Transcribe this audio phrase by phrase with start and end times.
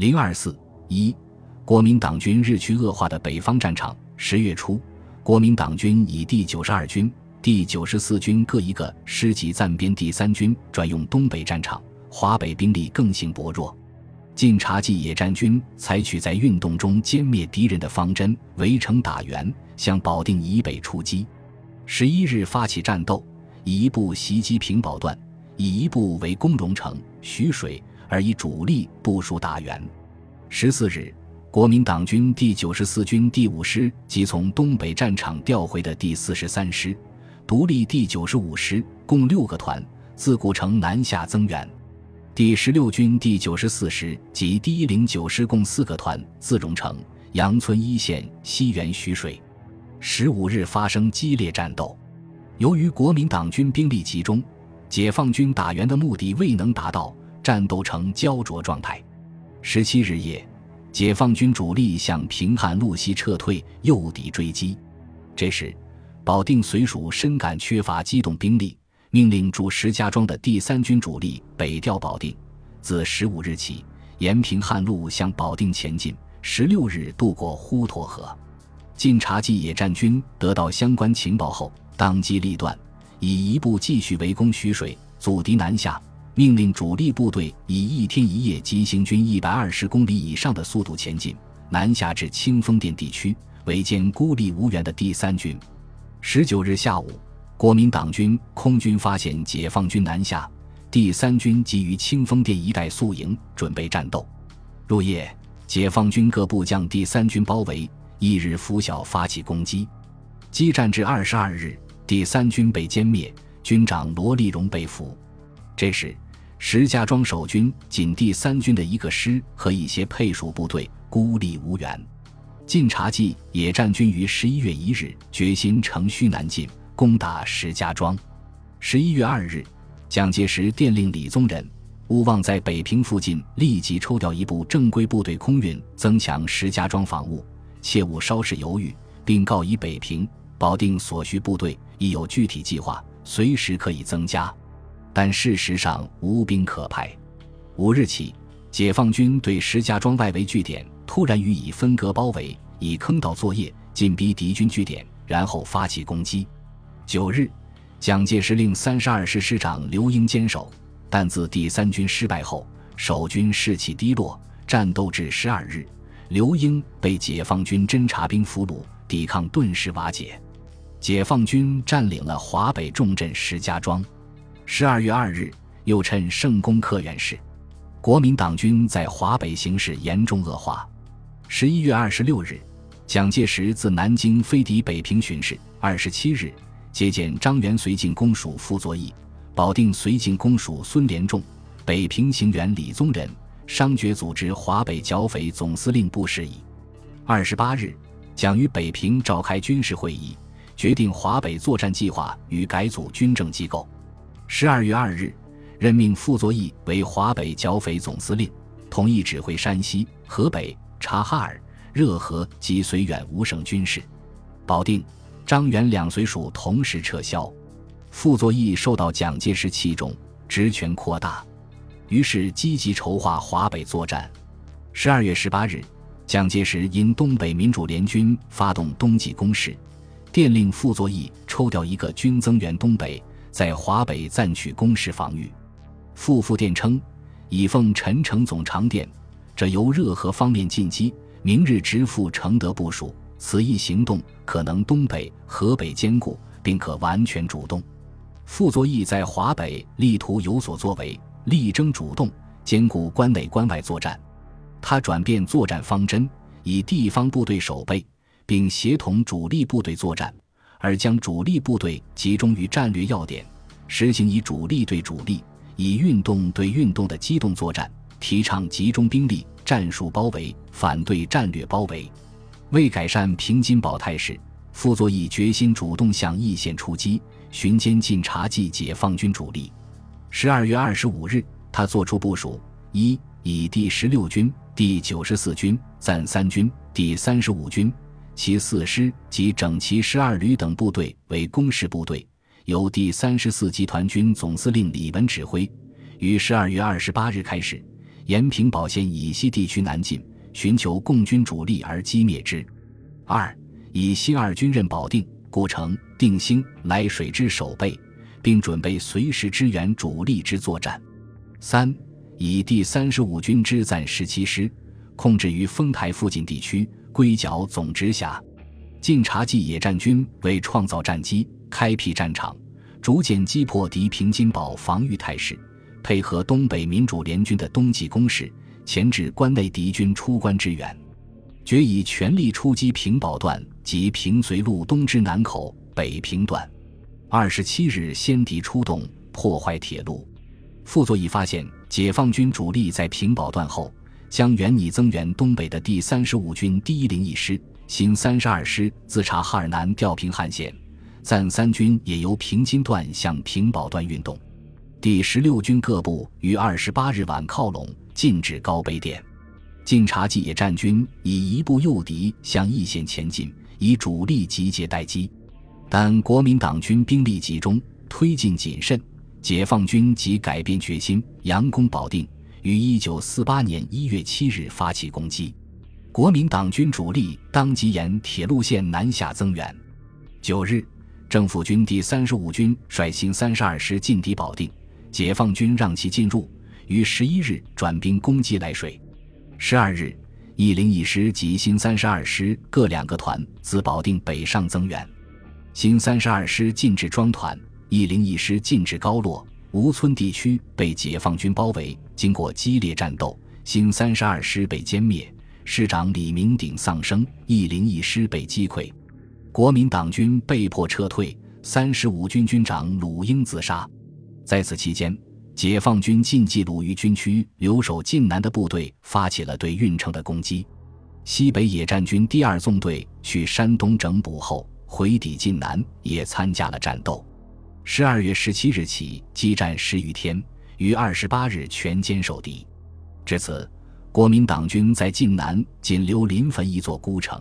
[0.00, 0.58] 零二四
[0.88, 1.14] 一，
[1.62, 3.94] 国民党军日趋恶化的北方战场。
[4.16, 4.80] 十月初，
[5.22, 13.76] 国民党军以第九十二军、第九十四军各一个师级暂编第三军转用东北战场，华北兵力更性薄弱。
[14.34, 21.26] 晋察冀野战军采取在运动中歼灭敌人的方针，围城打援，向保定以北出击。
[21.84, 23.22] 十一日发起战斗，
[23.64, 25.14] 以一部袭击平保段，
[25.58, 29.82] 以一部围攻荣城、徐水，而以主力部署打援。
[30.50, 31.14] 十四日，
[31.50, 36.94] 国民党军第九十四军第五师及从东北战场调回的第四十三师、
[37.46, 39.82] 独立第九十五师共六个团，
[40.16, 41.66] 自古城南下增援。
[42.34, 46.98] 第十六军第九十四师及第一零九师共四个团自荣城、
[47.32, 49.40] 杨村一线西援徐水。
[50.00, 51.96] 十五日发生激烈战斗，
[52.58, 54.42] 由于国民党军兵力集中，
[54.88, 59.02] 解放军打援的目的未能达到，战斗呈焦灼状态。
[59.62, 60.46] 十七日夜，
[60.92, 64.76] 解放军主力向平汉路西撤退，诱敌追击。
[65.36, 65.74] 这时，
[66.24, 68.76] 保定绥署深感缺乏机动兵力。
[69.12, 72.32] 命令驻石家庄的第三军主力北调保定，
[72.80, 73.84] 自十五日起
[74.18, 78.38] 沿平汉路向保定前进，十六日渡过滹沱河。
[78.94, 82.78] 晋察冀野战军得到相关情报后，当机立断，
[83.18, 86.00] 以一部继续围攻徐水，阻敌南下。
[86.34, 91.36] 命令主力部队以一天一夜急行军一百二十公里以上的速度前进，
[91.68, 95.58] 南下至清风店地区，围歼孤立无援的第三军。
[96.20, 97.10] 十九日下午。
[97.56, 100.50] 国民党军空军发现解放军南下，
[100.90, 104.26] 第三军急于清风店一带宿营，准备战斗。
[104.88, 105.30] 入夜，
[105.66, 107.86] 解放军各部将第三军包围，
[108.18, 109.86] 翌日拂晓发起攻击，
[110.50, 113.30] 激战至二十二日，第三军被歼灭，
[113.62, 115.14] 军长罗立荣被俘。
[115.80, 116.14] 这时，
[116.58, 122.06] 石家庄守军仅第三军的一个师和一些配属部队孤立无援。
[122.66, 126.68] 晋察冀野战军于十一月一日决心乘虚南进。
[126.94, 128.14] 攻打石家庄。
[128.78, 129.64] 十一月二日，
[130.06, 131.66] 蒋介石电令李宗仁，
[132.08, 137.42] 勿忘在北平附近立即抽调一部正规部队空运，增强石家庄防务，
[137.80, 138.94] 切勿稍事犹豫，
[139.24, 140.28] 并告以北平、
[140.58, 144.54] 保定所需部队已有具体计划，随时可以增加。
[145.12, 147.10] 但事实上无兵可派。
[147.76, 148.34] 五日起，
[148.70, 156.46] 解放军对石家庄外围据点突然予以分割包围，以坑道作业，进逼敌军据点，然后发起攻击。
[157.06, 157.50] 九日，
[157.98, 160.70] 蒋介石令三十二师师长刘英坚守，
[161.08, 162.66] 但自第三军失败后，
[162.96, 165.86] 守军士气低落，战斗至十二日，
[166.28, 170.40] 刘英被解放军侦察兵俘虏，抵抗顿时瓦解。
[171.00, 174.04] 解放军占领了华北重镇石家庄。
[174.72, 177.36] 十二月二日，又趁盛攻克原市，
[178.00, 180.88] 国民党军在华北形势严重恶化。
[181.48, 182.60] 十一月二十六日，
[183.04, 185.58] 蒋介石自南京飞抵北平巡视。
[185.80, 186.54] 二十七日。
[186.92, 189.12] 接见张元绥靖公署傅作义、
[189.56, 191.42] 保定绥靖公署孙连仲、
[191.84, 193.28] 北平行员李宗仁，
[193.66, 196.62] 商决组织华北剿匪总司令部事宜。
[197.26, 197.92] 二十八日，
[198.36, 200.36] 蒋于北平召开军事会议，
[200.76, 203.86] 决定华北作战计划与改组军政机构。
[204.52, 205.32] 十二月二日，
[205.78, 208.50] 任命傅作义为华北剿匪总司令，
[208.90, 211.62] 同意指挥山西、河北、察哈尔、
[211.92, 214.02] 热河及绥远五省军事。
[214.66, 215.04] 保定。
[215.46, 217.50] 张元两绥署同时撤销，
[218.10, 220.12] 傅作义受到蒋介石器重，
[220.48, 221.44] 职权扩大，
[222.08, 224.28] 于是积极筹划华北作战。
[224.92, 225.80] 十二月十八日，
[226.26, 229.76] 蒋介石因东北民主联军发动冬季攻势，
[230.32, 235.52] 电令傅作义抽调一个军增援东北，在华北暂取攻势防御。
[236.14, 237.00] 傅复电称
[237.48, 239.08] ：“已奉陈诚总长电，
[239.54, 247.82] 这由热河方面进击，明日直赴承德部署。”此一行动可能东北、河北兼顾，并可完全主动。
[248.44, 252.30] 傅作义在华北力图有所作为，力争主动，
[252.64, 254.20] 兼顾关内关外作战。
[254.82, 256.28] 他转变作战方针，
[256.64, 258.06] 以地方部队守备，
[258.44, 260.34] 并协同主力部队作战，
[260.80, 263.44] 而将主力部队集中于战略要点，
[263.86, 265.44] 实行以主力对主力、
[265.76, 272.10] 以运动对运动的机动作战，提倡集中兵力、战术包围，反对战略包围。
[272.70, 274.38] 为改善平津保态势，
[274.72, 279.70] 傅作义决心主动向义县出击，寻歼晋察冀解放军主力。
[280.30, 282.58] 十二月二十五日，他作出部署：
[282.92, 287.92] 一、以第十六军、第九十四军、暂三军、第三十五军
[288.40, 292.26] 其四师及整齐十二旅等部队为攻势部队，
[292.64, 295.70] 由第三十四集团军总司令李文指挥。
[296.18, 297.84] 于十二月二十八日开始，
[298.24, 302.64] 沿平堡线以西地区南进，寻求共军主力而击灭之。
[303.26, 303.54] 二，
[303.92, 307.94] 以新二军任保定、故城、定兴、涞水之守备，
[308.40, 310.98] 并准备随时支援主力之作战。
[311.60, 311.94] 三，
[312.38, 314.72] 以第三十五军之暂十七师
[315.14, 318.42] 控制于丰台附近地区，归剿总直辖。
[319.00, 322.54] 晋察冀野战军为创造战机、开辟战场，
[323.00, 325.58] 逐渐击破敌平津堡防御态势，
[326.02, 328.52] 配合东北民主联军的冬季攻势，
[328.84, 330.94] 钳制关内敌军出关支援。
[331.64, 336.68] 决以全力出击平堡段及平绥路东之南口北平段。
[337.28, 340.26] 二十七日，先敌出动，破坏铁路。
[340.84, 343.92] 傅作义发现解放军主力在平堡段后，
[344.30, 350.72] 将原拟增援东北的第三十五军第一零一师、新三十二师自察哈尔南调平汉线，
[351.20, 354.38] 暂三军也由平津段向平堡段运动。
[355.00, 359.22] 第十六军各部于二十八日晚靠拢，进至高碑店。
[359.84, 365.28] 晋察冀野战军以一部诱敌向义县前进，以主力集结待机。
[365.88, 369.00] 但国民党军兵力集中，推进谨慎，
[369.42, 372.28] 解放军即改变决心，佯攻保定，
[372.62, 375.54] 于一九四八年一月七日发起攻击。
[376.12, 379.74] 国民党军主力当即沿铁路线南下增援。
[380.42, 380.84] 九日，
[381.28, 384.70] 政府军第三十五军率新三十二师进抵保定，
[385.12, 386.50] 解放军让其进入，
[386.86, 389.00] 于十一日转兵攻击涞水。
[389.56, 390.16] 十二日，
[390.56, 395.08] 一零一师及新三十二师各两个团自保定北上增援。
[395.72, 397.58] 新三十二师进至庄团，
[397.88, 401.96] 一零一师进至高洛、吴村地区，被解放军包围。
[402.20, 405.32] 经过激烈战斗，新三十二师被歼灭，
[405.64, 408.92] 师长李明鼎丧生，一零一师被击溃，
[409.50, 411.34] 国民党军被迫撤退。
[411.62, 413.88] 三十五军军长鲁英自杀。
[414.44, 415.18] 在此期间。
[415.54, 420.66] 解放军晋冀鲁豫军区留守晋南的部队发起了对运城的攻击。
[421.24, 427.24] 西北野战军第二纵队去山东整补后回抵晋南，也参加了战斗。
[427.82, 430.42] 十二月十七日起激战十余天，
[430.80, 432.66] 于二十八日全歼守敌。
[433.22, 433.70] 至此，
[434.10, 437.38] 国民党军在晋南仅留临汾一座孤城。